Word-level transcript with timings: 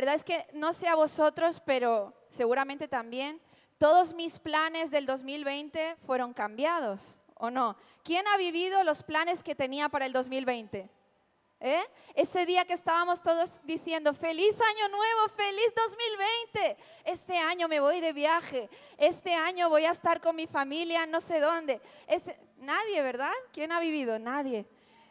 verdad 0.00 0.14
es 0.14 0.24
que 0.24 0.46
no 0.54 0.72
sé 0.72 0.88
a 0.88 0.94
vosotros, 0.94 1.60
pero 1.60 2.14
seguramente 2.30 2.88
también, 2.88 3.38
todos 3.76 4.14
mis 4.14 4.38
planes 4.38 4.90
del 4.90 5.04
2020 5.04 5.96
fueron 6.06 6.32
cambiados, 6.32 7.18
¿o 7.34 7.50
no? 7.50 7.76
¿Quién 8.02 8.26
ha 8.28 8.38
vivido 8.38 8.82
los 8.82 9.02
planes 9.02 9.42
que 9.42 9.54
tenía 9.54 9.90
para 9.90 10.06
el 10.06 10.14
2020? 10.14 10.88
¿Eh? 11.60 11.82
Ese 12.14 12.46
día 12.46 12.64
que 12.64 12.72
estábamos 12.72 13.22
todos 13.22 13.60
diciendo, 13.64 14.14
feliz 14.14 14.54
año 14.58 14.88
nuevo, 14.88 15.28
feliz 15.36 15.70
2020. 15.76 16.76
Este 17.04 17.36
año 17.36 17.68
me 17.68 17.80
voy 17.80 18.00
de 18.00 18.14
viaje, 18.14 18.70
este 18.96 19.34
año 19.34 19.68
voy 19.68 19.84
a 19.84 19.90
estar 19.90 20.22
con 20.22 20.34
mi 20.34 20.46
familia 20.46 21.04
no 21.04 21.20
sé 21.20 21.40
dónde. 21.40 21.82
Nadie, 22.56 23.02
¿verdad? 23.02 23.32
¿Quién 23.52 23.70
ha 23.70 23.80
vivido? 23.80 24.18
Nadie. 24.18 24.64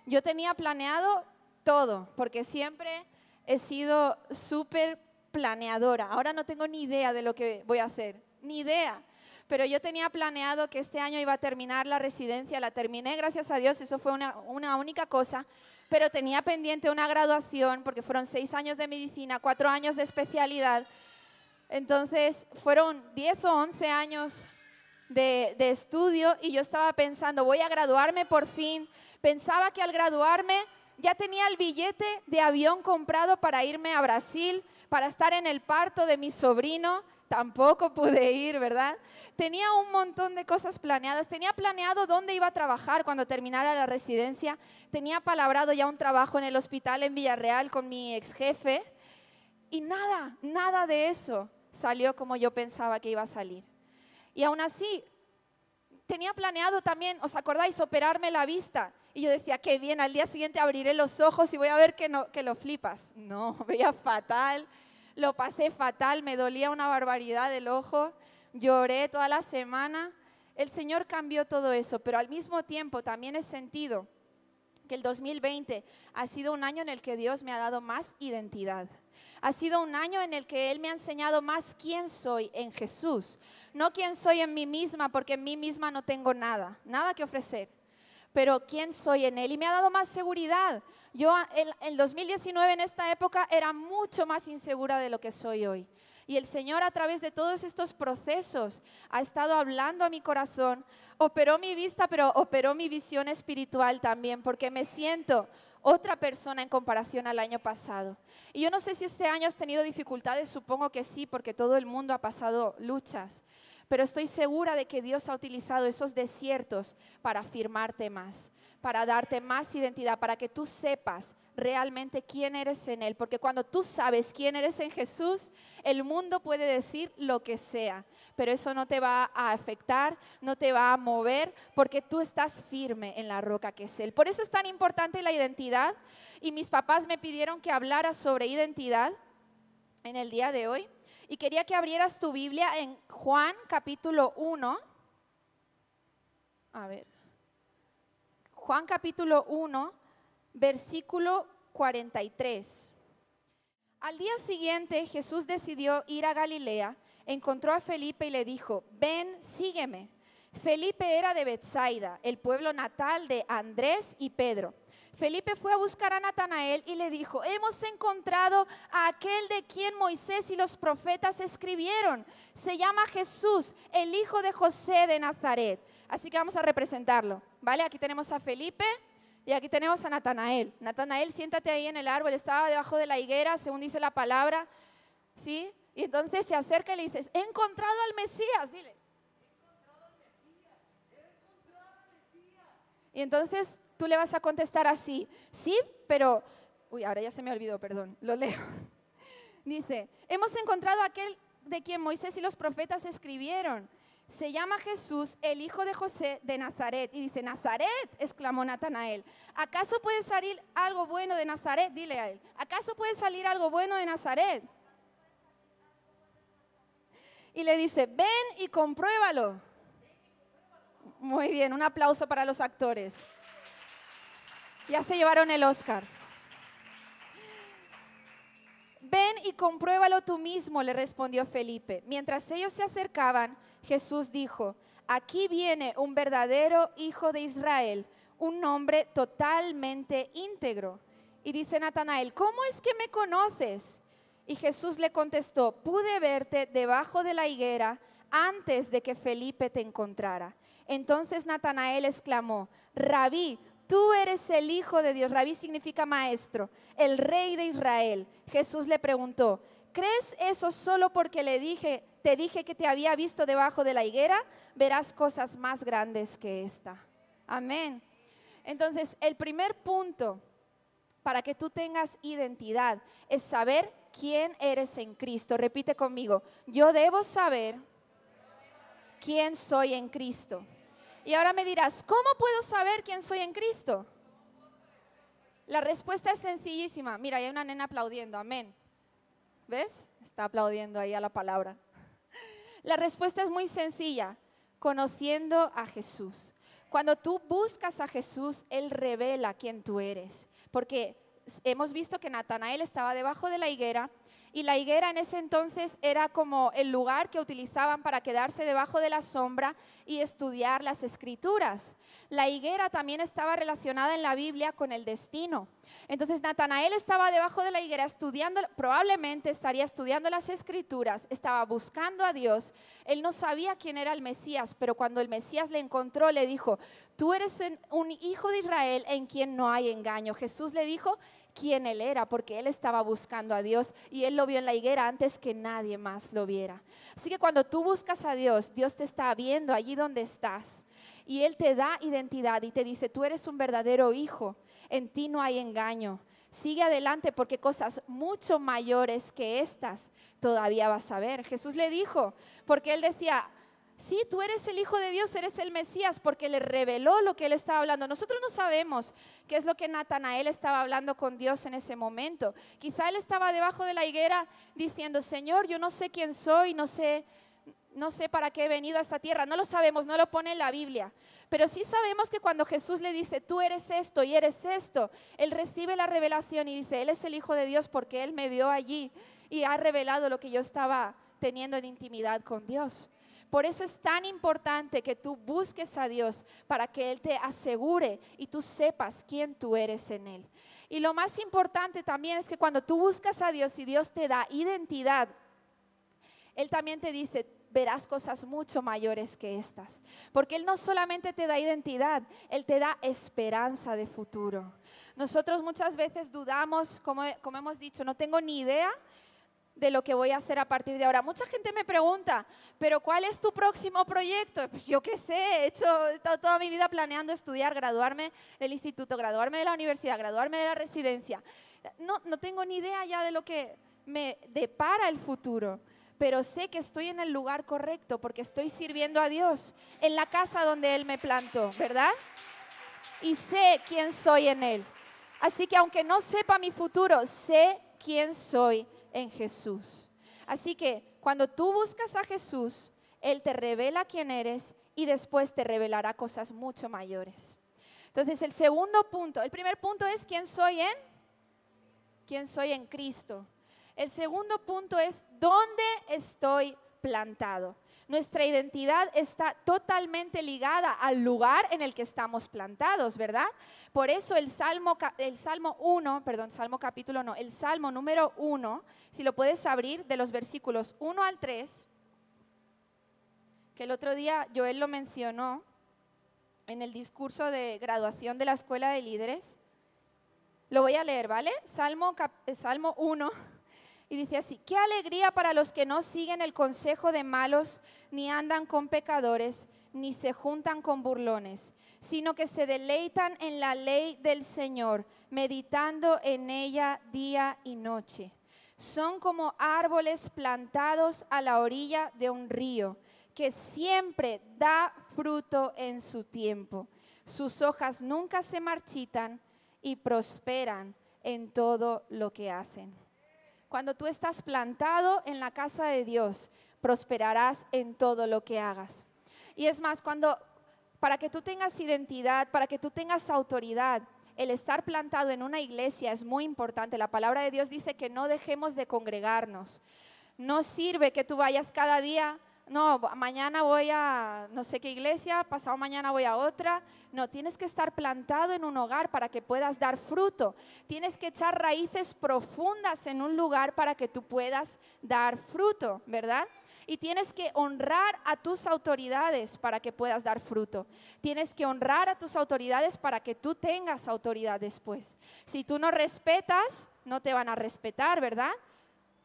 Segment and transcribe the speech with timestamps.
[0.07, 1.23] Yo tenía planeado
[1.63, 3.05] todo, porque siempre
[3.45, 4.99] he sido súper
[5.31, 6.07] planeadora.
[6.07, 9.01] Ahora no tengo ni idea de lo que voy a hacer, ni idea.
[9.47, 13.49] Pero yo tenía planeado que este año iba a terminar la residencia, la terminé, gracias
[13.49, 15.45] a Dios, eso fue una, una única cosa
[15.89, 20.85] pero tenía pendiente una graduación porque fueron seis años de medicina, cuatro años de especialidad.
[21.67, 24.45] Entonces fueron diez o once años
[25.09, 28.87] de, de, estudio y yo estaba pensando, voy a graduarme por fin.
[29.19, 30.55] Pensaba que al graduarme
[30.99, 35.61] ya tenía el billete de avión comprado para irme a Brasil, para estar en el
[35.61, 37.03] parto de mi sobrino.
[37.27, 38.97] Tampoco pude ir, ¿verdad?
[39.39, 41.29] tenía un montón de cosas planeadas.
[41.29, 44.59] Tenía planeado dónde iba a trabajar cuando terminara la residencia.
[44.91, 48.83] Tenía palabrado ya un trabajo en el hospital en Villarreal con mi ex jefe.
[49.69, 53.63] Y nada, nada de eso salió como yo pensaba que iba a salir.
[54.33, 55.05] Y aún así,
[56.09, 57.79] tenía planeado también, ¿os acordáis?
[57.79, 58.91] Operarme la vista.
[59.13, 61.95] Y yo decía, qué bien, al día siguiente abriré los ojos y voy a ver
[61.95, 63.13] que, no, que lo flipas.
[63.15, 64.67] No, veía fatal,
[65.15, 68.11] lo pasé fatal, me dolía una barbaridad el ojo
[68.53, 70.11] lloré toda la semana.
[70.55, 74.07] El Señor cambió todo eso, pero al mismo tiempo también he sentido
[74.87, 78.15] que el 2020 ha sido un año en el que Dios me ha dado más
[78.17, 78.87] identidad.
[79.41, 82.71] Ha sido un año en el que Él me ha enseñado más quién soy en
[82.71, 83.39] Jesús,
[83.73, 87.23] no quién soy en mí misma, porque en mí misma no tengo nada, nada que
[87.23, 87.69] ofrecer,
[88.33, 89.51] pero quién soy en Él.
[89.53, 90.83] Y me ha dado más seguridad.
[91.13, 95.65] Yo en el 2019, en esta época, era mucho más insegura de lo que soy
[95.65, 95.87] hoy.
[96.27, 100.85] Y el Señor a través de todos estos procesos ha estado hablando a mi corazón,
[101.17, 105.47] operó mi vista, pero operó mi visión espiritual también, porque me siento
[105.81, 108.17] otra persona en comparación al año pasado.
[108.53, 111.77] Y yo no sé si este año has tenido dificultades, supongo que sí, porque todo
[111.77, 113.43] el mundo ha pasado luchas,
[113.87, 118.51] pero estoy segura de que Dios ha utilizado esos desiertos para afirmarte más,
[118.81, 123.15] para darte más identidad, para que tú sepas realmente quién eres en Él.
[123.15, 125.51] Porque cuando tú sabes quién eres en Jesús,
[125.83, 128.05] el mundo puede decir lo que sea,
[128.35, 132.63] pero eso no te va a afectar, no te va a mover, porque tú estás
[132.69, 134.13] firme en la roca que es Él.
[134.13, 135.95] Por eso es tan importante la identidad.
[136.41, 139.11] Y mis papás me pidieron que hablara sobre identidad
[140.03, 140.87] en el día de hoy.
[141.27, 144.79] Y quería que abrieras tu Biblia en Juan capítulo 1.
[146.73, 147.18] A ver.
[148.69, 149.93] Juan capítulo 1,
[150.53, 152.93] versículo 43.
[154.01, 159.41] Al día siguiente Jesús decidió ir a Galilea, encontró a Felipe y le dijo, ven,
[159.41, 160.07] sígueme.
[160.61, 164.75] Felipe era de Bethsaida, el pueblo natal de Andrés y Pedro.
[165.17, 169.97] Felipe fue a buscar a Natanael y le dijo, hemos encontrado a aquel de quien
[169.97, 172.23] Moisés y los profetas escribieron.
[172.53, 175.79] Se llama Jesús, el hijo de José de Nazaret.
[176.09, 177.41] Así que vamos a representarlo.
[177.61, 177.83] ¿Vale?
[177.83, 178.83] Aquí tenemos a Felipe
[179.45, 180.73] y aquí tenemos a Natanael.
[180.79, 184.67] Natanael, siéntate ahí en el árbol, estaba debajo de la higuera, según dice la palabra.
[185.35, 185.71] ¿Sí?
[185.93, 188.95] Y entonces se acerca y le dices, he encontrado al Mesías, dile.
[193.13, 195.77] Y entonces tú le vas a contestar así, sí,
[196.07, 196.43] pero,
[196.89, 198.57] uy, ahora ya se me olvidó, perdón, lo leo.
[199.65, 203.89] Dice, hemos encontrado aquel de quien Moisés y los profetas escribieron
[204.29, 207.09] se llama Jesús, el hijo de José de Nazaret.
[207.13, 211.91] Y dice, Nazaret, exclamó Natanael, ¿acaso puede salir algo bueno de Nazaret?
[211.91, 214.63] Dile a él, ¿acaso puede salir algo bueno de Nazaret?
[217.55, 218.27] Y le dice, ven
[218.59, 219.59] y compruébalo.
[221.19, 223.25] Muy bien, un aplauso para los actores.
[224.87, 226.03] Ya se llevaron el Oscar.
[229.01, 232.03] Ven y compruébalo tú mismo, le respondió Felipe.
[232.05, 233.57] Mientras ellos se acercaban,
[233.89, 234.75] Jesús dijo,
[235.07, 238.05] aquí viene un verdadero hijo de Israel,
[238.37, 240.99] un hombre totalmente íntegro.
[241.43, 243.99] Y dice Natanael, ¿cómo es que me conoces?
[244.45, 247.99] Y Jesús le contestó, pude verte debajo de la higuera
[248.29, 250.55] antes de que Felipe te encontrara.
[250.85, 253.57] Entonces Natanael exclamó, Rabí,
[253.87, 255.31] tú eres el Hijo de Dios.
[255.31, 258.27] Rabí significa maestro, el rey de Israel.
[258.51, 259.59] Jesús le preguntó,
[259.93, 264.03] ¿crees eso solo porque le dije, te dije que te había visto debajo de la
[264.03, 264.43] higuera?
[264.75, 267.03] Verás cosas más grandes que esta.
[267.47, 268.01] Amén.
[268.63, 270.41] Entonces, el primer punto
[271.23, 275.57] para que tú tengas identidad, es saber quién eres en Cristo.
[275.57, 277.75] Repite conmigo, yo debo saber
[279.19, 280.65] quién soy en Cristo.
[281.25, 284.05] Y ahora me dirás, ¿cómo puedo saber quién soy en Cristo?
[285.67, 287.17] La respuesta es sencillísima.
[287.17, 288.73] Mira, hay una nena aplaudiendo, amén.
[289.67, 290.09] ¿Ves?
[290.23, 291.77] Está aplaudiendo ahí a la palabra.
[292.83, 294.37] La respuesta es muy sencilla,
[294.79, 296.53] conociendo a Jesús.
[296.89, 300.47] Cuando tú buscas a Jesús, Él revela quién tú eres.
[300.71, 301.15] Porque
[301.63, 304.09] hemos visto que Natanael estaba debajo de la higuera
[304.51, 308.99] y la higuera en ese entonces era como el lugar que utilizaban para quedarse debajo
[308.99, 309.75] de la sombra
[310.05, 311.95] y estudiar las escrituras.
[312.29, 315.67] La higuera también estaba relacionada en la Biblia con el destino.
[316.07, 322.25] Entonces Natanael estaba debajo de la higuera estudiando, probablemente estaría estudiando las escrituras, estaba buscando
[322.25, 322.73] a Dios.
[323.05, 326.79] Él no sabía quién era el Mesías, pero cuando el Mesías le encontró, le dijo,
[327.15, 327.61] tú eres
[327.91, 330.33] un hijo de Israel en quien no hay engaño.
[330.33, 331.19] Jesús le dijo,
[331.53, 334.73] quién él era, porque él estaba buscando a Dios y él lo vio en la
[334.73, 336.81] higuera antes que nadie más lo viera.
[337.15, 340.85] Así que cuando tú buscas a Dios, Dios te está viendo allí donde estás
[341.25, 344.55] y él te da identidad y te dice, tú eres un verdadero hijo,
[344.89, 346.19] en ti no hay engaño.
[346.49, 351.45] Sigue adelante porque cosas mucho mayores que estas todavía vas a ver.
[351.45, 352.33] Jesús le dijo,
[352.65, 353.47] porque él decía,
[353.99, 357.45] sí, tú eres el Hijo de Dios, eres el Mesías, porque le reveló lo que
[357.45, 358.07] él estaba hablando.
[358.07, 359.13] Nosotros no sabemos
[359.47, 362.55] qué es lo que Natanael estaba hablando con Dios en ese momento.
[362.79, 366.87] Quizá él estaba debajo de la higuera diciendo, Señor, yo no sé quién soy, no
[366.87, 367.25] sé,
[367.93, 369.45] no sé para qué he venido a esta tierra.
[369.45, 371.11] No lo sabemos, no lo pone en la Biblia.
[371.49, 375.51] Pero sí sabemos que cuando Jesús le dice, tú eres esto y eres esto, él
[375.51, 378.69] recibe la revelación y dice, Él es el Hijo de Dios porque Él me vio
[378.69, 379.11] allí
[379.49, 383.09] y ha revelado lo que yo estaba teniendo en intimidad con Dios.
[383.49, 388.19] Por eso es tan importante que tú busques a Dios para que Él te asegure
[388.37, 390.49] y tú sepas quién tú eres en Él.
[390.87, 394.27] Y lo más importante también es que cuando tú buscas a Dios y Dios te
[394.27, 395.29] da identidad,
[396.55, 400.01] Él también te dice, verás cosas mucho mayores que estas.
[400.31, 404.73] Porque Él no solamente te da identidad, Él te da esperanza de futuro.
[405.15, 408.89] Nosotros muchas veces dudamos, como, hemos dicho, no tengo ni idea
[409.79, 411.21] de lo que voy a hacer a partir de ahora.
[411.21, 412.45] Mucha gente me pregunta,
[412.77, 414.67] pero ¿cuál es tu próximo proyecto?
[414.69, 415.85] Pues yo qué sé, he hecho
[416.41, 420.75] toda mi vida planeando estudiar, graduarme del instituto, graduarme de la universidad, graduarme de la
[420.75, 421.41] residencia.
[421.99, 425.79] No, no tengo ni idea ya de lo que me depara el futuro,
[426.17, 430.25] pero sé que estoy en el lugar correcto porque estoy sirviendo a Dios en la
[430.25, 432.11] casa donde Él me plantó, ¿verdad?
[433.21, 434.85] Y sé quién soy en Él.
[435.39, 440.09] Así que aunque no sepa mi futuro, sé quién soy en Jesús.
[440.45, 442.91] Así que cuando tú buscas a Jesús,
[443.21, 447.57] Él te revela quién eres y después te revelará cosas mucho mayores.
[448.07, 450.93] Entonces el segundo punto, el primer punto es quién soy en,
[452.27, 453.45] quién soy en Cristo.
[453.95, 457.75] El segundo punto es dónde estoy plantado.
[458.09, 463.45] Nuestra identidad está totalmente ligada al lugar en el que estamos plantados, ¿verdad?
[463.93, 468.83] Por eso el Salmo, el Salmo 1, perdón, Salmo capítulo no, el Salmo número 1,
[469.11, 471.87] si lo puedes abrir de los versículos 1 al 3,
[473.75, 475.63] que el otro día Joel lo mencionó
[476.65, 479.59] en el discurso de graduación de la Escuela de Líderes.
[480.71, 481.51] Lo voy a leer, ¿vale?
[481.63, 482.15] Salmo,
[482.55, 483.58] Salmo 1
[484.09, 488.29] y dice así, qué alegría para los que no siguen el consejo de malos, ni
[488.29, 494.17] andan con pecadores, ni se juntan con burlones, sino que se deleitan en la ley
[494.21, 498.33] del Señor, meditando en ella día y noche.
[498.77, 502.97] Son como árboles plantados a la orilla de un río,
[503.35, 506.87] que siempre da fruto en su tiempo.
[507.25, 509.39] Sus hojas nunca se marchitan
[509.83, 513.08] y prosperan en todo lo que hacen.
[513.69, 516.49] Cuando tú estás plantado en la casa de Dios,
[516.81, 519.05] prosperarás en todo lo que hagas.
[519.55, 520.37] Y es más, cuando
[520.99, 524.01] para que tú tengas identidad, para que tú tengas autoridad,
[524.35, 526.97] el estar plantado en una iglesia es muy importante.
[526.97, 529.81] La palabra de Dios dice que no dejemos de congregarnos.
[530.37, 535.43] No sirve que tú vayas cada día no, mañana voy a no sé qué iglesia,
[535.43, 536.81] pasado mañana voy a otra.
[537.11, 540.55] No, tienes que estar plantado en un hogar para que puedas dar fruto.
[540.87, 546.47] Tienes que echar raíces profundas en un lugar para que tú puedas dar fruto, ¿verdad?
[546.85, 550.85] Y tienes que honrar a tus autoridades para que puedas dar fruto.
[551.21, 555.17] Tienes que honrar a tus autoridades para que tú tengas autoridad después.
[555.45, 558.51] Si tú no respetas, no te van a respetar, ¿verdad?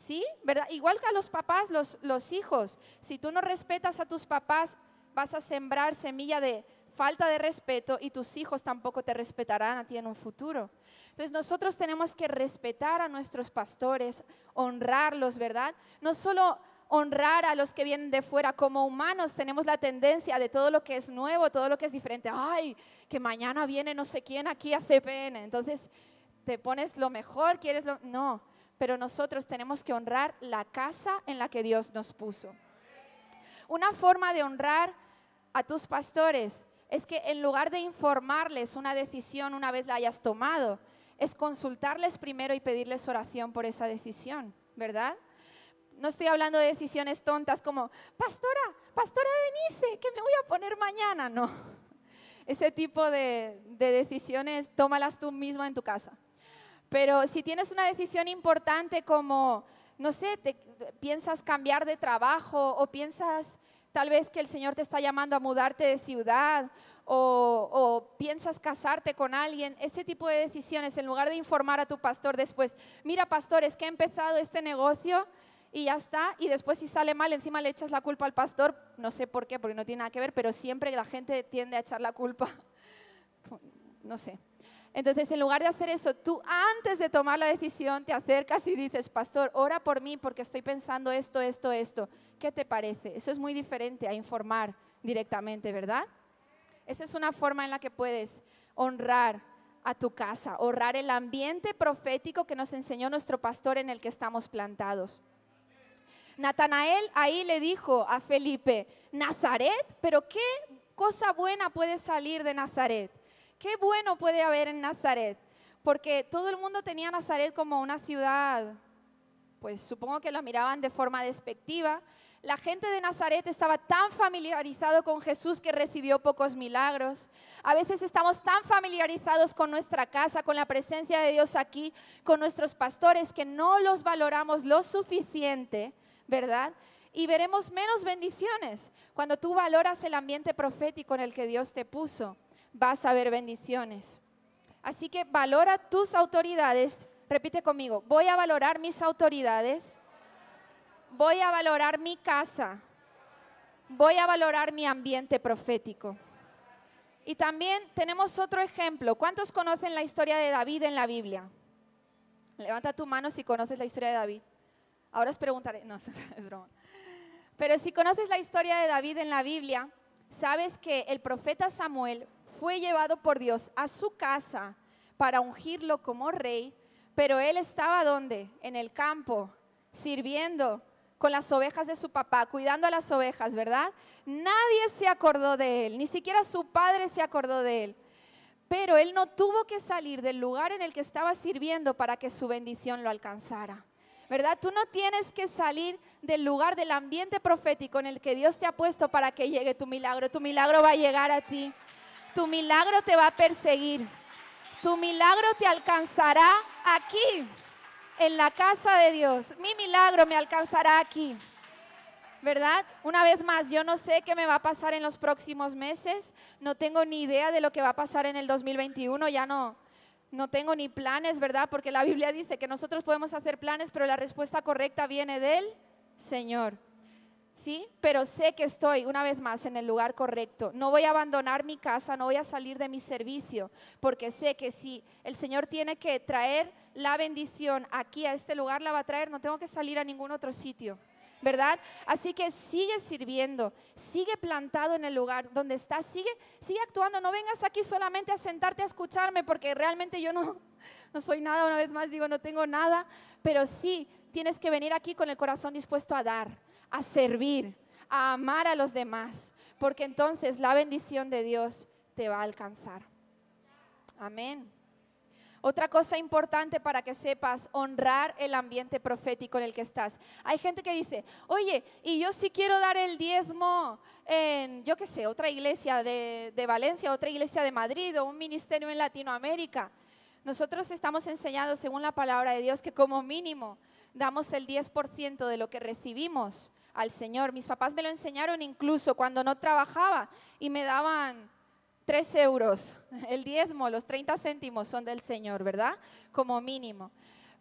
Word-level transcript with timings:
¿Sí? 0.04 0.22
¿Verdad? 0.42 0.66
Igual 0.68 1.00
que 1.00 1.06
a 1.06 1.12
los 1.12 1.30
papás, 1.30 1.70
los, 1.70 1.96
los 2.02 2.30
hijos. 2.32 2.78
Si 3.00 3.18
tú 3.18 3.32
no 3.32 3.40
respetas 3.40 4.00
a 4.00 4.04
tus 4.04 4.26
papás, 4.26 4.76
vas 5.14 5.32
a 5.32 5.40
sembrar 5.40 5.94
semilla 5.94 6.42
de 6.42 6.62
falta 6.94 7.26
de 7.26 7.38
respeto 7.38 7.96
y 7.98 8.10
tus 8.10 8.36
hijos 8.36 8.62
tampoco 8.62 9.02
te 9.02 9.14
respetarán 9.14 9.78
a 9.78 9.86
ti 9.86 9.96
en 9.96 10.06
un 10.06 10.14
futuro. 10.14 10.68
Entonces 11.08 11.32
nosotros 11.32 11.78
tenemos 11.78 12.14
que 12.14 12.28
respetar 12.28 13.00
a 13.00 13.08
nuestros 13.08 13.50
pastores, 13.50 14.22
honrarlos, 14.52 15.38
¿verdad? 15.38 15.74
No 16.02 16.12
solo 16.12 16.58
honrar 16.88 17.46
a 17.46 17.54
los 17.54 17.72
que 17.72 17.84
vienen 17.84 18.10
de 18.10 18.20
fuera. 18.20 18.52
Como 18.52 18.84
humanos 18.84 19.34
tenemos 19.34 19.64
la 19.64 19.78
tendencia 19.78 20.38
de 20.38 20.50
todo 20.50 20.70
lo 20.70 20.84
que 20.84 20.96
es 20.96 21.08
nuevo, 21.08 21.50
todo 21.50 21.70
lo 21.70 21.78
que 21.78 21.86
es 21.86 21.92
diferente. 21.92 22.28
Ay, 22.30 22.76
que 23.08 23.18
mañana 23.18 23.64
viene 23.64 23.94
no 23.94 24.04
sé 24.04 24.20
quién 24.20 24.48
aquí 24.48 24.74
a 24.74 24.80
CPN. 24.80 25.36
Entonces 25.36 25.88
te 26.44 26.58
pones 26.58 26.94
lo 26.98 27.08
mejor, 27.08 27.58
quieres 27.58 27.86
lo... 27.86 27.98
No, 28.02 28.42
pero 28.78 28.96
nosotros 28.96 29.46
tenemos 29.46 29.84
que 29.84 29.92
honrar 29.92 30.34
la 30.40 30.64
casa 30.64 31.22
en 31.26 31.38
la 31.38 31.48
que 31.48 31.62
Dios 31.62 31.92
nos 31.94 32.12
puso. 32.12 32.54
Una 33.68 33.92
forma 33.92 34.34
de 34.34 34.42
honrar 34.42 34.92
a 35.52 35.62
tus 35.62 35.86
pastores 35.86 36.66
es 36.90 37.06
que 37.06 37.22
en 37.24 37.42
lugar 37.42 37.70
de 37.70 37.78
informarles 37.78 38.76
una 38.76 38.94
decisión 38.94 39.54
una 39.54 39.70
vez 39.70 39.86
la 39.86 39.94
hayas 39.94 40.20
tomado, 40.20 40.78
es 41.18 41.34
consultarles 41.34 42.18
primero 42.18 42.54
y 42.54 42.60
pedirles 42.60 43.08
oración 43.08 43.52
por 43.52 43.64
esa 43.64 43.86
decisión, 43.86 44.54
¿verdad? 44.76 45.16
No 45.92 46.08
estoy 46.08 46.26
hablando 46.26 46.58
de 46.58 46.66
decisiones 46.66 47.22
tontas 47.22 47.62
como, 47.62 47.90
pastora, 48.16 48.60
pastora 48.94 49.28
Denise, 49.68 49.98
que 50.00 50.10
me 50.10 50.20
voy 50.20 50.32
a 50.42 50.48
poner 50.48 50.76
mañana. 50.76 51.28
No, 51.28 51.50
ese 52.46 52.70
tipo 52.70 53.10
de, 53.10 53.60
decisiones 53.78 54.68
tómalas 54.74 55.18
tú 55.18 55.32
mismo 55.32 55.64
en 55.64 55.74
tu 55.74 55.82
casa. 55.82 56.16
Pero 56.94 57.26
si 57.26 57.42
tienes 57.42 57.72
una 57.72 57.86
decisión 57.86 58.28
importante 58.28 59.02
como, 59.02 59.64
no 59.98 60.12
sé, 60.12 60.38
piensas 61.00 61.42
cambiar 61.42 61.84
de 61.84 61.96
trabajo 61.96 62.76
o 62.76 62.86
piensas 62.86 63.58
tal 63.90 64.10
vez 64.10 64.30
que 64.30 64.38
el 64.38 64.46
Señor 64.46 64.76
te 64.76 64.82
está 64.82 65.00
llamando 65.00 65.34
a 65.34 65.40
mudarte 65.40 65.82
de 65.82 65.98
ciudad 65.98 66.70
o, 67.04 67.68
o, 67.72 68.16
piensas 68.16 68.60
casarte 68.60 69.12
con 69.12 69.34
alguien, 69.34 69.74
ese 69.80 70.04
tipo 70.04 70.28
de 70.28 70.36
decisiones, 70.36 70.96
en 70.96 71.06
lugar 71.06 71.28
de 71.30 71.34
informar 71.34 71.80
a 71.80 71.86
tu 71.86 71.98
pastor 71.98 72.36
después, 72.36 72.76
mira 73.02 73.26
pastor, 73.26 73.64
es 73.64 73.76
que 73.76 73.86
he 73.86 73.88
empezado 73.88 74.36
este 74.36 74.62
negocio 74.62 75.26
y 75.72 75.86
ya 75.86 75.96
está. 75.96 76.36
Y 76.38 76.46
después 76.46 76.78
si 76.78 76.86
sale 76.86 77.12
mal, 77.12 77.32
encima 77.32 77.60
le 77.60 77.70
echas 77.70 77.90
la 77.90 78.02
culpa 78.02 78.24
al 78.24 78.34
pastor. 78.34 78.72
No 78.98 79.10
sé 79.10 79.26
por 79.26 79.48
qué, 79.48 79.58
porque 79.58 79.74
no 79.74 79.84
tiene 79.84 79.98
nada 79.98 80.10
que 80.10 80.20
ver, 80.20 80.32
pero 80.32 80.52
siempre 80.52 80.92
la 80.92 81.04
gente 81.04 81.42
tiende 81.42 81.76
a 81.76 81.80
echar 81.80 82.00
la 82.00 82.12
culpa. 82.12 82.48
No 84.04 84.18
sé. 84.18 84.38
Entonces, 84.94 85.28
en 85.32 85.40
lugar 85.40 85.60
de 85.60 85.66
hacer 85.66 85.88
eso, 85.88 86.14
tú 86.14 86.40
antes 86.46 87.00
de 87.00 87.10
tomar 87.10 87.36
la 87.36 87.46
decisión 87.46 88.04
te 88.04 88.12
acercas 88.12 88.64
y 88.68 88.76
dices, 88.76 89.08
pastor, 89.08 89.50
ora 89.52 89.80
por 89.80 90.00
mí 90.00 90.16
porque 90.16 90.42
estoy 90.42 90.62
pensando 90.62 91.10
esto, 91.10 91.40
esto, 91.40 91.72
esto. 91.72 92.08
¿Qué 92.38 92.52
te 92.52 92.64
parece? 92.64 93.16
Eso 93.16 93.32
es 93.32 93.38
muy 93.38 93.52
diferente 93.54 94.06
a 94.06 94.14
informar 94.14 94.72
directamente, 95.02 95.72
¿verdad? 95.72 96.04
Esa 96.86 97.02
es 97.02 97.14
una 97.14 97.32
forma 97.32 97.64
en 97.64 97.72
la 97.72 97.80
que 97.80 97.90
puedes 97.90 98.44
honrar 98.76 99.42
a 99.82 99.94
tu 99.94 100.14
casa, 100.14 100.56
honrar 100.58 100.94
el 100.94 101.10
ambiente 101.10 101.74
profético 101.74 102.46
que 102.46 102.54
nos 102.54 102.72
enseñó 102.72 103.10
nuestro 103.10 103.38
pastor 103.38 103.78
en 103.78 103.90
el 103.90 104.00
que 104.00 104.08
estamos 104.08 104.48
plantados. 104.48 105.20
Natanael 106.36 107.04
ahí 107.14 107.44
le 107.44 107.58
dijo 107.58 108.06
a 108.08 108.20
Felipe, 108.20 108.86
Nazaret, 109.10 109.86
pero 110.00 110.28
qué 110.28 110.38
cosa 110.94 111.32
buena 111.32 111.68
puede 111.70 111.98
salir 111.98 112.44
de 112.44 112.54
Nazaret. 112.54 113.10
Qué 113.64 113.76
bueno 113.76 114.16
puede 114.16 114.42
haber 114.42 114.68
en 114.68 114.82
Nazaret. 114.82 115.38
Porque 115.82 116.22
todo 116.22 116.50
el 116.50 116.58
mundo 116.58 116.82
tenía 116.82 117.10
Nazaret 117.10 117.54
como 117.54 117.80
una 117.80 117.98
ciudad, 117.98 118.74
pues 119.58 119.80
supongo 119.80 120.20
que 120.20 120.30
la 120.30 120.42
miraban 120.42 120.82
de 120.82 120.90
forma 120.90 121.22
despectiva. 121.22 122.02
La 122.42 122.58
gente 122.58 122.86
de 122.90 123.00
Nazaret 123.00 123.46
estaba 123.46 123.78
tan 123.78 124.12
familiarizado 124.12 125.02
con 125.02 125.22
Jesús 125.22 125.62
que 125.62 125.72
recibió 125.72 126.18
pocos 126.18 126.54
milagros. 126.54 127.30
A 127.62 127.74
veces 127.74 128.02
estamos 128.02 128.42
tan 128.42 128.62
familiarizados 128.64 129.54
con 129.54 129.70
nuestra 129.70 130.04
casa, 130.04 130.42
con 130.42 130.56
la 130.56 130.66
presencia 130.66 131.20
de 131.20 131.32
Dios 131.32 131.56
aquí, 131.56 131.90
con 132.22 132.40
nuestros 132.40 132.74
pastores, 132.74 133.32
que 133.32 133.46
no 133.46 133.78
los 133.78 134.02
valoramos 134.02 134.62
lo 134.64 134.82
suficiente 134.82 135.94
¿verdad? 136.26 136.72
Y 137.14 137.26
veremos 137.26 137.70
menos 137.70 138.04
bendiciones. 138.04 138.92
Cuando 139.14 139.38
tú 139.38 139.54
valoras 139.54 140.02
el 140.04 140.12
ambiente 140.12 140.52
profético 140.52 141.14
en 141.14 141.20
el 141.22 141.32
que 141.32 141.46
Dios 141.46 141.72
te 141.72 141.84
puso, 141.84 142.36
vas 142.74 143.06
a 143.06 143.14
ver 143.14 143.30
bendiciones. 143.30 144.20
Así 144.82 145.08
que 145.08 145.24
valora 145.24 145.78
tus 145.78 146.14
autoridades. 146.14 147.08
Repite 147.30 147.62
conmigo, 147.62 148.02
voy 148.06 148.28
a 148.28 148.36
valorar 148.36 148.78
mis 148.78 149.00
autoridades. 149.00 149.98
Voy 151.12 151.40
a 151.40 151.50
valorar 151.50 151.98
mi 151.98 152.16
casa. 152.18 152.80
Voy 153.88 154.18
a 154.18 154.26
valorar 154.26 154.72
mi 154.72 154.84
ambiente 154.84 155.40
profético. 155.40 156.16
Y 157.24 157.36
también 157.36 157.82
tenemos 157.94 158.38
otro 158.38 158.60
ejemplo. 158.60 159.14
¿Cuántos 159.14 159.50
conocen 159.52 159.94
la 159.94 160.02
historia 160.02 160.36
de 160.36 160.50
David 160.50 160.82
en 160.82 160.94
la 160.94 161.06
Biblia? 161.06 161.48
Levanta 162.58 162.92
tu 162.92 163.06
mano 163.06 163.30
si 163.30 163.44
conoces 163.44 163.78
la 163.78 163.84
historia 163.84 164.10
de 164.10 164.14
David. 164.16 164.42
Ahora 165.12 165.30
os 165.30 165.38
preguntaré, 165.38 165.84
no, 165.84 165.96
es 166.36 166.44
broma. 166.44 166.68
Pero 167.56 167.78
si 167.78 167.92
conoces 167.92 168.28
la 168.28 168.38
historia 168.38 168.78
de 168.80 168.88
David 168.88 169.18
en 169.18 169.30
la 169.30 169.42
Biblia, 169.42 169.88
sabes 170.28 170.76
que 170.76 171.02
el 171.02 171.20
profeta 171.20 171.70
Samuel 171.70 172.26
fue 172.58 172.80
llevado 172.80 173.16
por 173.16 173.38
Dios 173.38 173.70
a 173.76 173.88
su 173.88 174.16
casa 174.16 174.76
para 175.16 175.40
ungirlo 175.40 176.02
como 176.02 176.30
rey, 176.30 176.74
pero 177.14 177.38
él 177.38 177.56
estaba 177.56 178.04
donde? 178.04 178.48
En 178.62 178.76
el 178.76 178.92
campo, 178.92 179.50
sirviendo 179.92 180.82
con 181.18 181.32
las 181.32 181.50
ovejas 181.52 181.86
de 181.86 181.96
su 181.96 182.10
papá, 182.10 182.46
cuidando 182.46 182.86
a 182.86 182.90
las 182.90 183.10
ovejas, 183.10 183.54
¿verdad? 183.54 183.90
Nadie 184.26 184.88
se 184.90 185.08
acordó 185.08 185.56
de 185.56 185.86
él, 185.86 185.98
ni 185.98 186.06
siquiera 186.06 186.44
su 186.44 186.66
padre 186.66 187.08
se 187.08 187.22
acordó 187.22 187.62
de 187.62 187.84
él. 187.84 187.96
Pero 188.68 188.96
él 188.96 189.14
no 189.14 189.26
tuvo 189.26 189.64
que 189.64 189.78
salir 189.78 190.22
del 190.22 190.38
lugar 190.38 190.72
en 190.72 190.82
el 190.82 190.92
que 190.92 191.00
estaba 191.00 191.34
sirviendo 191.34 191.94
para 191.94 192.16
que 192.16 192.30
su 192.30 192.48
bendición 192.48 193.02
lo 193.02 193.10
alcanzara. 193.10 193.84
¿verdad? 194.28 194.58
Tú 194.60 194.70
no 194.70 194.84
tienes 194.86 195.32
que 195.32 195.46
salir 195.46 195.98
del 196.22 196.44
lugar, 196.44 196.76
del 196.76 196.90
ambiente 196.90 197.40
profético 197.40 197.98
en 197.98 198.06
el 198.06 198.20
que 198.20 198.34
Dios 198.34 198.58
te 198.58 198.66
ha 198.66 198.72
puesto 198.72 199.08
para 199.08 199.32
que 199.32 199.48
llegue 199.48 199.74
tu 199.74 199.86
milagro. 199.86 200.30
Tu 200.30 200.40
milagro 200.40 200.82
va 200.82 200.90
a 200.90 200.96
llegar 200.96 201.30
a 201.30 201.40
ti. 201.40 201.72
Tu 202.34 202.46
milagro 202.46 203.02
te 203.02 203.16
va 203.16 203.28
a 203.28 203.36
perseguir. 203.36 204.08
Tu 204.82 204.96
milagro 204.96 205.46
te 205.58 205.66
alcanzará 205.66 206.50
aquí, 206.84 207.48
en 208.18 208.36
la 208.36 208.50
casa 208.50 208.96
de 208.98 209.12
Dios. 209.12 209.54
Mi 209.58 209.74
milagro 209.76 210.26
me 210.26 210.36
alcanzará 210.36 210.98
aquí. 210.98 211.36
¿verdad? 212.44 212.84
Una 213.02 213.24
vez 213.24 213.42
más, 213.42 213.70
yo 213.70 213.82
no 213.82 213.96
sé 213.96 214.20
qué 214.20 214.34
me 214.34 214.44
va 214.44 214.56
a 214.56 214.62
pasar 214.62 214.92
en 214.92 215.02
los 215.02 215.16
próximos 215.16 215.74
meses, 215.74 216.34
no 216.60 216.74
tengo 216.74 217.02
ni 217.06 217.22
idea 217.22 217.50
de 217.50 217.62
lo 217.62 217.72
que 217.72 217.80
va 217.80 217.88
a 217.88 217.96
pasar 217.96 218.26
en 218.26 218.36
el 218.36 218.46
2021, 218.46 219.30
ya 219.30 219.46
no, 219.46 219.76
no 220.30 220.48
tengo 220.48 220.76
ni 220.76 220.90
planes, 220.90 221.40
¿verdad? 221.40 221.70
Porque 221.70 221.90
la 221.90 222.04
Biblia 222.04 222.32
dice 222.32 222.58
que 222.58 222.68
nosotros 222.68 223.02
podemos 223.02 223.32
hacer 223.32 223.56
planes, 223.56 223.90
pero 223.90 224.04
la 224.04 224.16
respuesta 224.16 224.60
correcta 224.60 225.06
viene 225.06 225.40
del 225.40 225.64
Señor. 226.18 226.74
¿Sí? 227.54 227.86
Pero 228.00 228.24
sé 228.26 228.54
que 228.54 228.64
estoy 228.64 229.04
una 229.04 229.22
vez 229.22 229.38
más 229.38 229.64
en 229.64 229.76
el 229.76 229.86
lugar 229.86 230.14
correcto. 230.14 230.72
No 230.74 230.90
voy 230.90 231.04
a 231.04 231.10
abandonar 231.10 231.64
mi 231.64 231.76
casa, 231.76 232.16
no 232.16 232.24
voy 232.24 232.36
a 232.36 232.44
salir 232.44 232.78
de 232.78 232.88
mi 232.88 233.00
servicio, 233.00 233.70
porque 234.00 234.30
sé 234.30 234.56
que 234.56 234.70
si 234.70 235.04
el 235.22 235.36
Señor 235.36 235.66
tiene 235.66 235.96
que 235.96 236.18
traer 236.20 236.72
la 236.94 237.16
bendición 237.16 237.86
aquí 237.90 238.26
a 238.26 238.34
este 238.34 238.54
lugar, 238.54 238.82
la 238.82 238.92
va 238.92 239.00
a 239.00 239.04
traer, 239.04 239.30
no 239.30 239.40
tengo 239.40 239.58
que 239.58 239.68
salir 239.68 239.98
a 239.98 240.04
ningún 240.04 240.30
otro 240.32 240.52
sitio. 240.52 240.98
¿verdad? 241.44 241.78
Así 242.06 242.32
que 242.32 242.50
sigue 242.50 242.98
sirviendo, 242.98 243.72
sigue 243.94 244.36
plantado 244.38 244.94
en 244.94 245.04
el 245.04 245.14
lugar 245.14 245.52
donde 245.52 245.74
estás, 245.74 246.06
sigue, 246.06 246.30
sigue 246.58 246.80
actuando. 246.80 247.20
No 247.20 247.30
vengas 247.30 247.62
aquí 247.62 247.84
solamente 247.84 248.32
a 248.32 248.38
sentarte 248.38 248.82
a 248.82 248.86
escucharme 248.86 249.44
porque 249.44 249.74
realmente 249.74 250.20
yo 250.20 250.32
no, 250.32 250.56
no 251.12 251.20
soy 251.20 251.40
nada, 251.40 251.66
una 251.66 251.76
vez 251.76 251.90
más 251.90 252.10
digo, 252.10 252.26
no 252.26 252.40
tengo 252.40 252.66
nada, 252.66 253.06
pero 253.42 253.66
sí 253.66 254.08
tienes 254.32 254.58
que 254.58 254.70
venir 254.70 254.92
aquí 254.92 255.14
con 255.14 255.28
el 255.28 255.36
corazón 255.36 255.74
dispuesto 255.74 256.16
a 256.16 256.24
dar, 256.24 256.48
a 256.94 257.02
servir, 257.02 257.74
a 258.08 258.34
amar 258.34 258.68
a 258.68 258.76
los 258.76 258.94
demás, 258.94 259.52
porque 259.80 260.04
entonces 260.04 260.60
la 260.60 260.74
bendición 260.74 261.28
de 261.28 261.42
Dios 261.42 261.88
te 262.14 262.28
va 262.28 262.38
a 262.38 262.42
alcanzar. 262.42 263.02
Amén. 264.16 264.70
Otra 265.60 265.88
cosa 265.88 266.16
importante 266.18 266.78
para 266.78 267.02
que 267.02 267.12
sepas, 267.12 267.68
honrar 267.72 268.32
el 268.38 268.54
ambiente 268.54 269.00
profético 269.00 269.58
en 269.58 269.64
el 269.64 269.74
que 269.74 269.80
estás. 269.80 270.20
Hay 270.44 270.56
gente 270.58 270.84
que 270.84 270.92
dice, 270.92 271.24
oye, 271.48 271.82
y 272.04 272.20
yo 272.20 272.32
sí 272.32 272.48
quiero 272.48 272.78
dar 272.78 272.96
el 272.96 273.18
diezmo 273.18 273.98
en, 274.24 274.84
yo 274.84 274.94
qué 274.96 275.08
sé, 275.08 275.26
otra 275.26 275.50
iglesia 275.50 276.04
de, 276.04 276.64
Valencia, 276.68 277.12
otra 277.12 277.28
iglesia 277.28 277.64
de 277.64 277.72
Madrid 277.72 278.20
o 278.20 278.26
un 278.26 278.38
ministerio 278.38 278.88
en 278.88 278.98
Latinoamérica. 278.98 279.90
Nosotros 280.44 280.92
estamos 280.92 281.26
enseñados, 281.26 281.80
según 281.80 282.02
la 282.02 282.12
palabra 282.12 282.52
de 282.52 282.62
Dios, 282.62 282.80
que 282.82 282.92
como 282.92 283.20
mínimo 283.24 283.78
damos 284.12 284.52
el 284.52 284.64
10% 284.68 285.48
de 285.48 285.56
lo 285.56 285.68
que 285.68 285.80
recibimos 285.80 286.70
al 286.94 287.10
Señor. 287.10 287.52
Mis 287.52 287.66
papás 287.66 287.92
me 287.92 288.02
lo 288.02 288.08
enseñaron 288.08 288.62
incluso 288.62 289.14
cuando 289.14 289.44
no 289.44 289.56
trabajaba 289.56 290.28
y 290.58 290.70
me 290.70 290.84
daban 290.84 291.50
Tres 292.04 292.34
euros, 292.34 292.94
el 293.28 293.44
diezmo, 293.44 293.88
los 293.88 294.04
30 294.04 294.36
céntimos 294.38 294.88
son 294.88 295.04
del 295.04 295.20
Señor, 295.20 295.64
¿verdad? 295.64 295.96
Como 296.32 296.60
mínimo. 296.60 297.10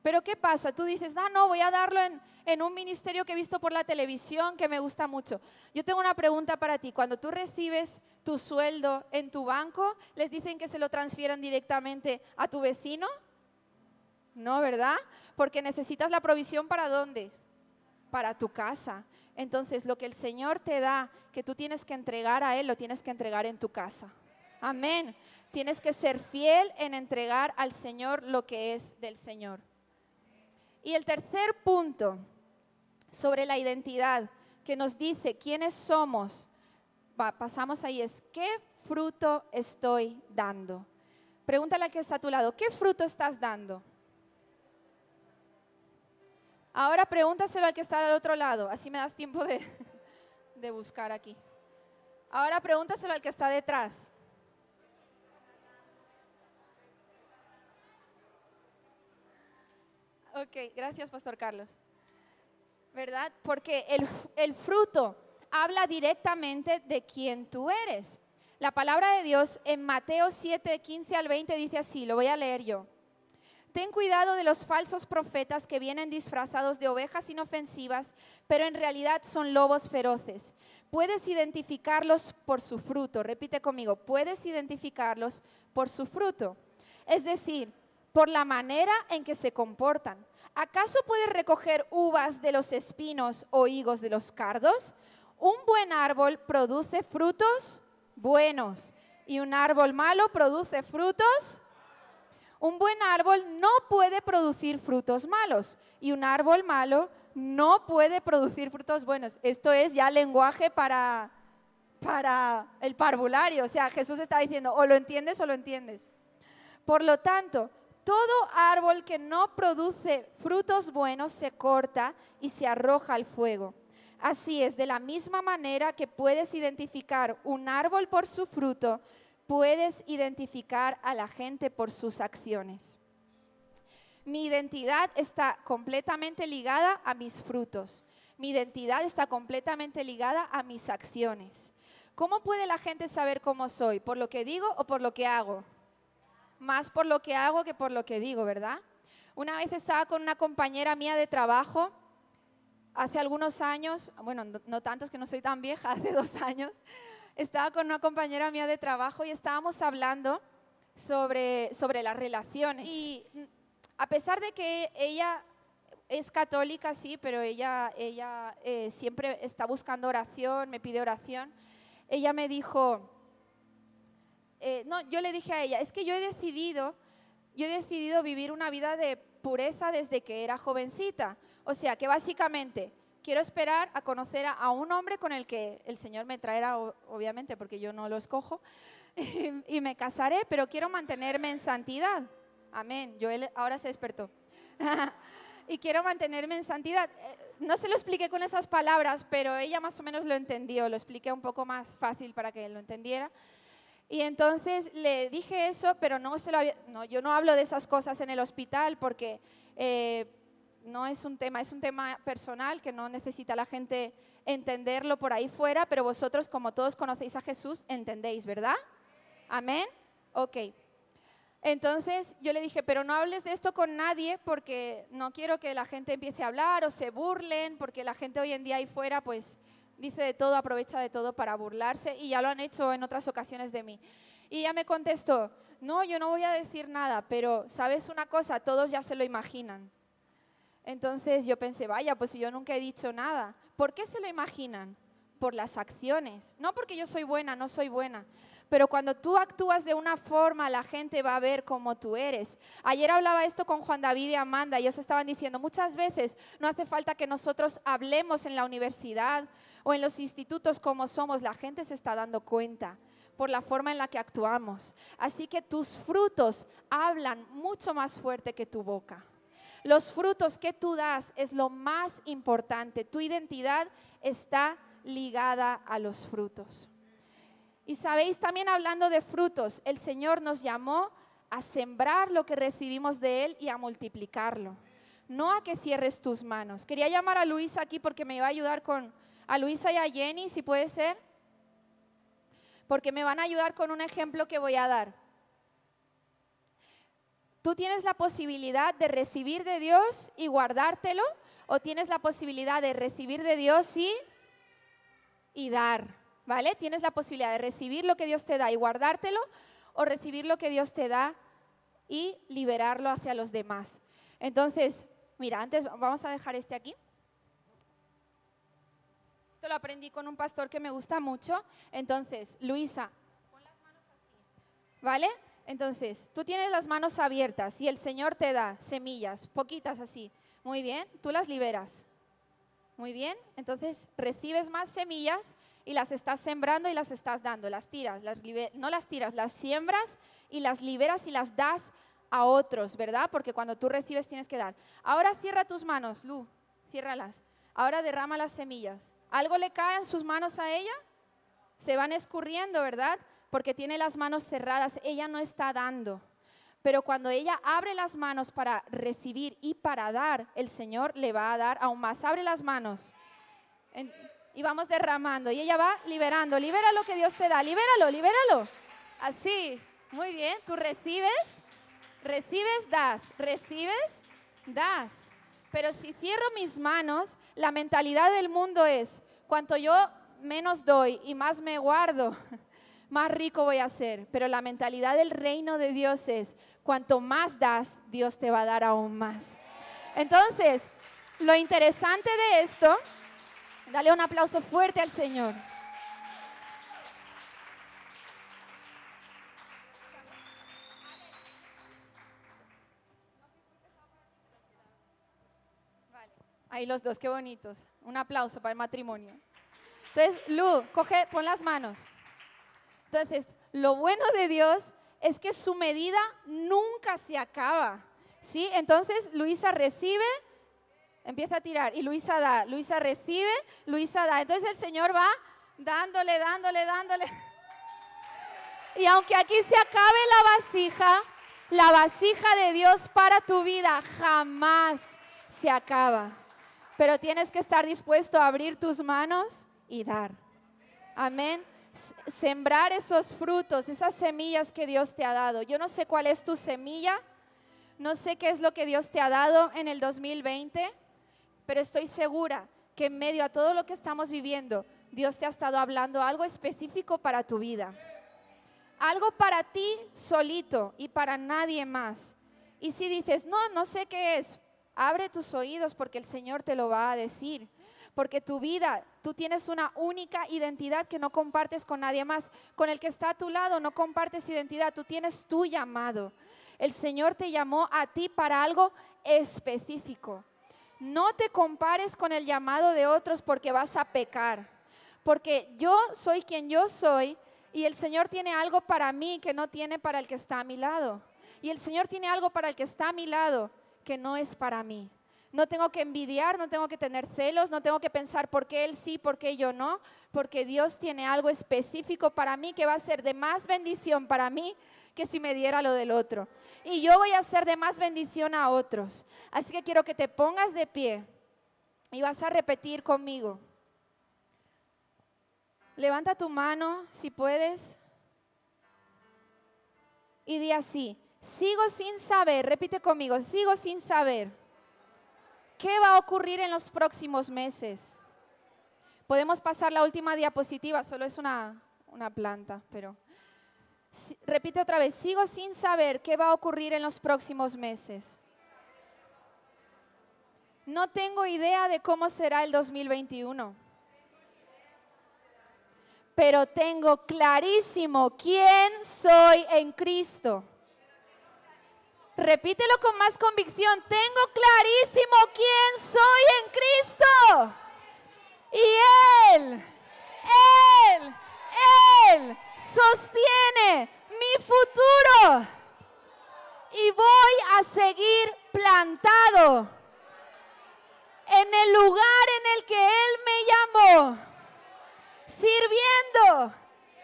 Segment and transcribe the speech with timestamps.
[0.01, 0.73] Pero ¿qué pasa?
[0.73, 3.71] Tú dices, ah, no, voy a darlo en, en, un ministerio que he visto por
[3.71, 5.39] la televisión que me gusta mucho.
[5.73, 6.91] Yo tengo una pregunta para ti.
[6.91, 12.21] Cuando tú recibes tu sueldo en tu banco, ¿les dicen que se lo transfieran directamente
[12.35, 13.07] a tu vecino?
[14.35, 14.97] No, ¿verdad?
[15.37, 17.31] Porque necesitas la provisión para dónde?
[18.11, 19.05] Para tu casa.
[19.35, 22.75] Entonces, lo que el Señor te da, que tú tienes que entregar a Él, lo
[22.75, 24.13] tienes que entregar en tu casa.
[24.61, 25.15] Amén.
[25.51, 29.59] Tienes que ser fiel en entregar al Señor lo que es del Señor.
[30.83, 32.17] Y el tercer punto
[33.11, 34.29] sobre la identidad
[34.63, 36.47] que nos dice quiénes somos,
[37.15, 38.47] pasamos ahí, es ¿qué
[38.87, 40.85] fruto estoy dando?
[41.45, 43.83] Pregúntale al que está a tu lado, ¿qué fruto estás dando?
[46.73, 49.61] Ahora pregúntaselo al que está al otro lado, así me das tiempo de,
[50.55, 51.37] de buscar aquí.
[52.31, 54.11] Ahora pregúntaselo al que está detrás.
[60.35, 61.69] Ok, gracias, Pastor Carlos.
[62.91, 63.31] ¿Verdad?
[63.43, 65.15] Porque el, el fruto
[65.51, 68.19] habla directamente de quién tú eres.
[68.57, 72.37] La palabra de Dios en Mateo 7, 15 al 20 dice así, lo voy a
[72.37, 72.87] leer yo.
[73.73, 78.13] Ten cuidado de los falsos profetas que vienen disfrazados de ovejas inofensivas,
[78.45, 80.53] pero en realidad son lobos feroces.
[80.91, 83.23] Puedes identificarlos por su fruto.
[83.23, 85.41] Repite conmigo, puedes identificarlos
[85.73, 86.55] por su fruto.
[87.07, 87.73] Es decir,
[88.11, 90.23] por la manera en que se comportan.
[90.53, 94.93] ¿Acaso puedes recoger uvas de los espinos o higos de los cardos?
[95.39, 97.81] Un buen árbol produce frutos
[98.15, 98.93] buenos
[99.25, 101.59] y un árbol malo produce frutos
[102.63, 108.71] un buen árbol no puede producir frutos malos y un árbol malo no puede producir
[108.71, 109.37] frutos buenos.
[109.43, 111.29] Esto es ya lenguaje para,
[111.99, 113.65] para el parvulario.
[113.65, 116.07] O sea, Jesús está diciendo, o lo entiendes o lo entiendes.
[116.85, 117.69] Por lo tanto,
[118.05, 123.73] todo árbol que no produce frutos buenos se corta y se arroja al fuego.
[124.21, 129.01] Así es, de la misma manera que puedes identificar un árbol por su fruto,
[129.47, 132.99] puedes identificar a la gente por sus acciones.
[134.25, 138.05] Mi identidad está completamente ligada a mis frutos.
[138.37, 141.73] Mi identidad está completamente ligada a mis acciones.
[142.15, 143.99] ¿Cómo puede la gente saber cómo soy?
[143.99, 145.63] ¿Por lo que digo o por lo que hago?
[146.59, 148.79] Más por lo que hago que por lo que digo, ¿verdad?
[149.35, 151.91] Una vez estaba con una compañera mía de trabajo,
[152.93, 156.79] hace algunos años, bueno, no, tantos que no soy tan vieja, hace dos años,
[157.35, 160.41] estaba con una compañera mía de trabajo y estábamos hablando
[160.95, 162.87] sobre, sobre las relaciones.
[162.87, 163.25] Y
[163.97, 165.43] a pesar de que ella
[166.09, 171.51] es católica, sí, pero ella, ella eh, siempre está buscando oración, me pide oración,
[172.07, 173.09] ella me dijo,
[174.59, 176.95] eh, no, yo le dije a ella, es que yo he decidido,
[177.55, 181.37] yo he decidido vivir una vida de pureza desde que era jovencita.
[181.65, 182.91] O sea, que básicamente
[183.23, 187.57] quiero esperar a conocer a, un hombre con el que el Señor me traerá, obviamente,
[187.57, 188.61] porque yo no lo escojo,
[189.67, 192.23] y, me casaré, pero quiero mantenerme en santidad.
[192.71, 193.17] Amén.
[193.19, 194.29] Yo ahora se despertó.
[195.67, 197.09] y quiero mantenerme en santidad.
[197.09, 200.89] Eh, no se lo expliqué con esas palabras, pero ella más o menos lo entendió.
[200.89, 203.31] Lo expliqué un poco más fácil para que lo entendiera.
[204.09, 207.87] Y entonces le dije eso, pero no se lo no, yo no hablo de esas
[207.87, 209.39] cosas en el hospital porque
[209.75, 210.27] eh,
[210.83, 214.13] no es un tema, es un tema personal que no necesita la gente
[214.45, 218.75] entenderlo por ahí fuera, pero vosotros, como todos conocéis a Jesús, entendéis, ¿verdad?
[219.49, 219.85] Amén.
[220.33, 220.57] Ok.
[221.61, 225.73] Entonces yo le dije, pero no hables de esto con nadie porque no quiero que
[225.73, 228.85] la gente empiece a hablar o se burlen, porque la gente hoy en día ahí
[228.85, 229.57] fuera pues
[229.97, 233.29] dice de todo, aprovecha de todo para burlarse y ya lo han hecho en otras
[233.29, 233.99] ocasiones de mí.
[234.49, 238.59] Y ella me contestó, no, yo no voy a decir nada, pero sabes una cosa,
[238.59, 239.89] todos ya se lo imaginan.
[240.83, 244.27] Entonces yo pensé, vaya, pues si yo nunca he dicho nada, ¿por qué se lo
[244.27, 244.95] imaginan?
[245.39, 248.25] Por las acciones, no porque yo soy buena, no soy buena,
[248.69, 252.57] pero cuando tú actúas de una forma, la gente va a ver cómo tú eres.
[252.81, 256.67] Ayer hablaba esto con Juan David y Amanda, y ellos estaban diciendo, muchas veces no
[256.67, 259.47] hace falta que nosotros hablemos en la universidad
[259.83, 262.97] o en los institutos como somos, la gente se está dando cuenta
[263.37, 264.95] por la forma en la que actuamos.
[265.17, 269.25] Así que tus frutos hablan mucho más fuerte que tu boca.
[269.83, 273.03] Los frutos que tú das es lo más importante.
[273.03, 273.87] Tu identidad
[274.21, 276.89] está ligada a los frutos.
[277.85, 281.09] Y sabéis, también hablando de frutos, el Señor nos llamó
[281.49, 284.77] a sembrar lo que recibimos de Él y a multiplicarlo.
[285.27, 286.85] No a que cierres tus manos.
[286.85, 289.13] Quería llamar a Luisa aquí porque me iba a ayudar con,
[289.47, 291.17] a Luisa y a Jenny, si puede ser,
[292.87, 295.22] porque me van a ayudar con un ejemplo que voy a dar.
[297.63, 301.23] Tú tienes la posibilidad de recibir de Dios y guardártelo,
[301.65, 303.95] o tienes la posibilidad de recibir de Dios
[305.53, 306.05] y, dar,
[306.45, 306.75] ¿vale?
[306.75, 309.39] Tienes la posibilidad de recibir lo que Dios te da y guardártelo,
[309.93, 311.35] o recibir lo que Dios te da
[312.09, 314.01] y liberarlo hacia los demás.
[314.41, 315.05] Entonces,
[315.37, 316.93] mira, antes vamos a dejar este aquí.
[319.55, 321.63] Esto lo aprendí con un pastor que me gusta mucho.
[321.93, 323.09] Entonces, Luisa,
[323.49, 325.01] pon las manos así.
[325.01, 325.29] ¿Vale?
[325.65, 330.31] Entonces, tú tienes las manos abiertas y el Señor te da semillas, poquitas así.
[330.63, 332.05] Muy bien, tú las liberas.
[332.97, 337.69] Muy bien, entonces recibes más semillas y las estás sembrando y las estás dando.
[337.69, 338.21] Las tiras,
[338.73, 340.17] no las tiras, las siembras
[340.49, 341.91] y las liberas y las das
[342.29, 343.29] a otros, ¿verdad?
[343.31, 344.75] Porque cuando tú recibes tienes que dar.
[345.03, 346.47] Ahora cierra tus manos, Lu,
[346.91, 347.41] ciérralas.
[347.73, 349.15] Ahora derrama las semillas.
[349.31, 350.91] ¿Algo le cae en sus manos a ella?
[351.77, 353.19] Se van escurriendo, ¿verdad?
[353.53, 354.99] Porque tiene las manos cerradas.
[355.03, 356.19] Ella no está dando.
[356.81, 361.53] Pero cuando ella abre las manos para recibir y para dar, el Señor le va
[361.53, 362.23] a dar aún más.
[362.23, 363.13] Abre las manos.
[364.55, 365.51] y vamos derramando.
[365.51, 366.57] Y ella va liberando.
[366.57, 367.61] Libera lo que Dios te da.
[367.61, 368.67] Libéralo, libéralo.
[369.21, 369.79] Así.
[370.09, 370.57] Muy bien.
[370.65, 371.59] Tú recibes,
[372.23, 373.35] recibes, das.
[373.37, 374.23] Recibes,
[374.65, 375.29] das.
[375.71, 379.93] Pero si cierro mis manos, la mentalidad del mundo es, cuanto yo
[380.41, 382.35] menos doy y más me guardo,
[383.13, 384.27] más rico voy a ser.
[384.31, 388.65] Pero la mentalidad del reino de Dios es, cuanto más das, Dios te va a
[388.65, 389.57] dar aún más.
[390.15, 390.89] Entonces,
[391.39, 392.97] lo interesante de esto,
[393.91, 395.53] dale un aplauso fuerte al Señor.
[406.69, 407.85] Ahí los dos, qué bonitos.
[408.01, 409.35] Un aplauso para el matrimonio.
[410.15, 411.99] Entonces, Lu, coge, pon las manos.
[413.13, 418.03] Entonces, lo bueno de Dios es que su medida nunca se acaba.
[418.39, 418.69] ¿Sí?
[418.73, 420.25] Entonces, Luisa recibe,
[421.23, 422.65] empieza a tirar y Luisa da.
[422.65, 423.53] Luisa recibe,
[423.85, 424.41] Luisa da.
[424.41, 425.27] Entonces el Señor va
[425.77, 427.25] dándole, dándole, dándole.
[428.95, 431.23] Y aunque aquí se acabe la vasija,
[431.71, 436.31] la vasija de Dios para tu vida jamás se acaba
[436.97, 440.31] pero tienes que estar dispuesto a abrir tus manos y dar.
[441.15, 441.63] Amén.
[442.27, 445.61] Sembrar esos frutos, esas semillas que Dios te ha dado.
[445.61, 447.19] Yo no sé cuál es tu semilla,
[447.99, 450.91] no sé qué es lo que Dios te ha dado en el 2020,
[451.65, 455.49] pero estoy segura que en medio a todo lo que estamos viviendo, Dios te ha
[455.49, 457.93] estado hablando algo específico para tu vida.
[458.99, 462.35] Algo para ti solito y para nadie más.
[462.79, 464.59] Y si dices, no, no sé qué es,
[464.95, 467.67] Abre tus oídos porque el Señor te lo va a decir.
[468.13, 472.51] Porque tu vida, tú tienes una única identidad que no compartes con nadie más.
[472.75, 476.33] Con el que está a tu lado no compartes identidad, tú tienes tu llamado.
[476.77, 478.91] El Señor te llamó a ti para algo
[479.23, 480.43] específico.
[480.99, 484.69] No te compares con el llamado de otros porque vas a pecar.
[485.23, 487.37] Porque yo soy quien yo soy
[487.71, 490.63] y el Señor tiene algo para mí que no tiene para el que está a
[490.65, 491.21] mi lado.
[491.61, 493.71] Y el Señor tiene algo para el que está a mi lado
[494.03, 495.09] que no es para mí.
[495.53, 498.85] No tengo que envidiar, no tengo que tener celos, no tengo que pensar por qué
[498.85, 499.99] él sí, por qué yo no,
[500.31, 504.49] porque Dios tiene algo específico para mí que va a ser de más bendición para
[504.49, 504.75] mí
[505.13, 506.47] que si me diera lo del otro.
[506.83, 509.27] Y yo voy a ser de más bendición a otros.
[509.51, 511.23] Así que quiero que te pongas de pie
[512.11, 513.59] y vas a repetir conmigo.
[515.95, 517.95] Levanta tu mano si puedes
[520.47, 524.62] y di así, Sigo sin saber, repite conmigo, sigo sin saber
[525.77, 528.17] qué va a ocurrir en los próximos meses.
[529.27, 531.81] Podemos pasar la última diapositiva, solo es una,
[532.35, 533.15] planta, pero
[534.45, 538.39] repite otra vez, sigo sin saber qué va a ocurrir en los próximos meses.
[540.85, 543.73] No tengo idea de cómo será el 2021,
[546.35, 550.63] pero tengo clarísimo quién soy en Cristo.
[552.35, 554.03] Repítelo con más convicción.
[554.07, 557.73] Tengo clarísimo quién soy en Cristo.
[558.71, 559.85] Y Él,
[561.11, 561.35] Él,
[562.31, 565.67] Él sostiene mi futuro.
[566.91, 569.87] Y voy a seguir plantado
[571.47, 574.37] en el lugar en el que Él me llamó.
[575.45, 576.73] Sirviendo.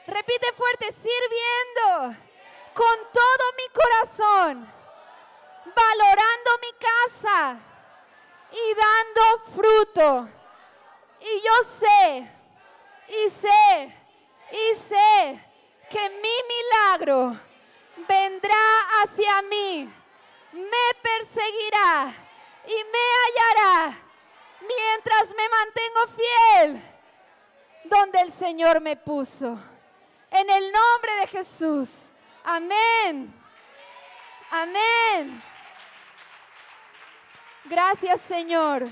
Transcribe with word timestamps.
Repite 0.06 0.54
fuerte, 0.54 0.91
sirviendo 0.91 2.15
con 2.74 2.98
todo 3.12 3.54
mi 3.58 3.67
corazón 3.69 4.78
valorando 5.75 6.51
mi 6.62 6.71
casa 6.79 7.58
y 8.51 8.75
dando 8.75 9.51
fruto. 9.53 10.29
Y 11.21 11.41
yo 11.41 11.63
sé, 11.63 12.32
y 13.08 13.29
sé, 13.29 13.97
y 14.51 14.75
sé 14.75 15.45
que 15.89 16.10
mi 16.10 16.38
milagro 16.47 17.39
vendrá 18.08 19.03
hacia 19.03 19.41
mí 19.43 19.93
me 20.51 20.93
perseguirá 21.01 22.13
y 22.65 22.84
me 22.84 22.99
hallará 23.21 23.97
mientras 24.62 25.36
me 25.36 25.49
mantengo 25.49 26.08
fiel 26.15 26.82
donde 27.84 28.21
el 28.21 28.32
Señor 28.32 28.82
me 28.82 28.95
puso. 28.95 29.58
En 30.32 30.49
el 30.49 30.71
nombre 30.71 31.13
de 31.21 31.27
Jesús. 31.27 32.12
Amén. 32.43 33.34
Amén. 34.51 35.43
Gracias 37.69 38.21
Señor. 38.21 38.89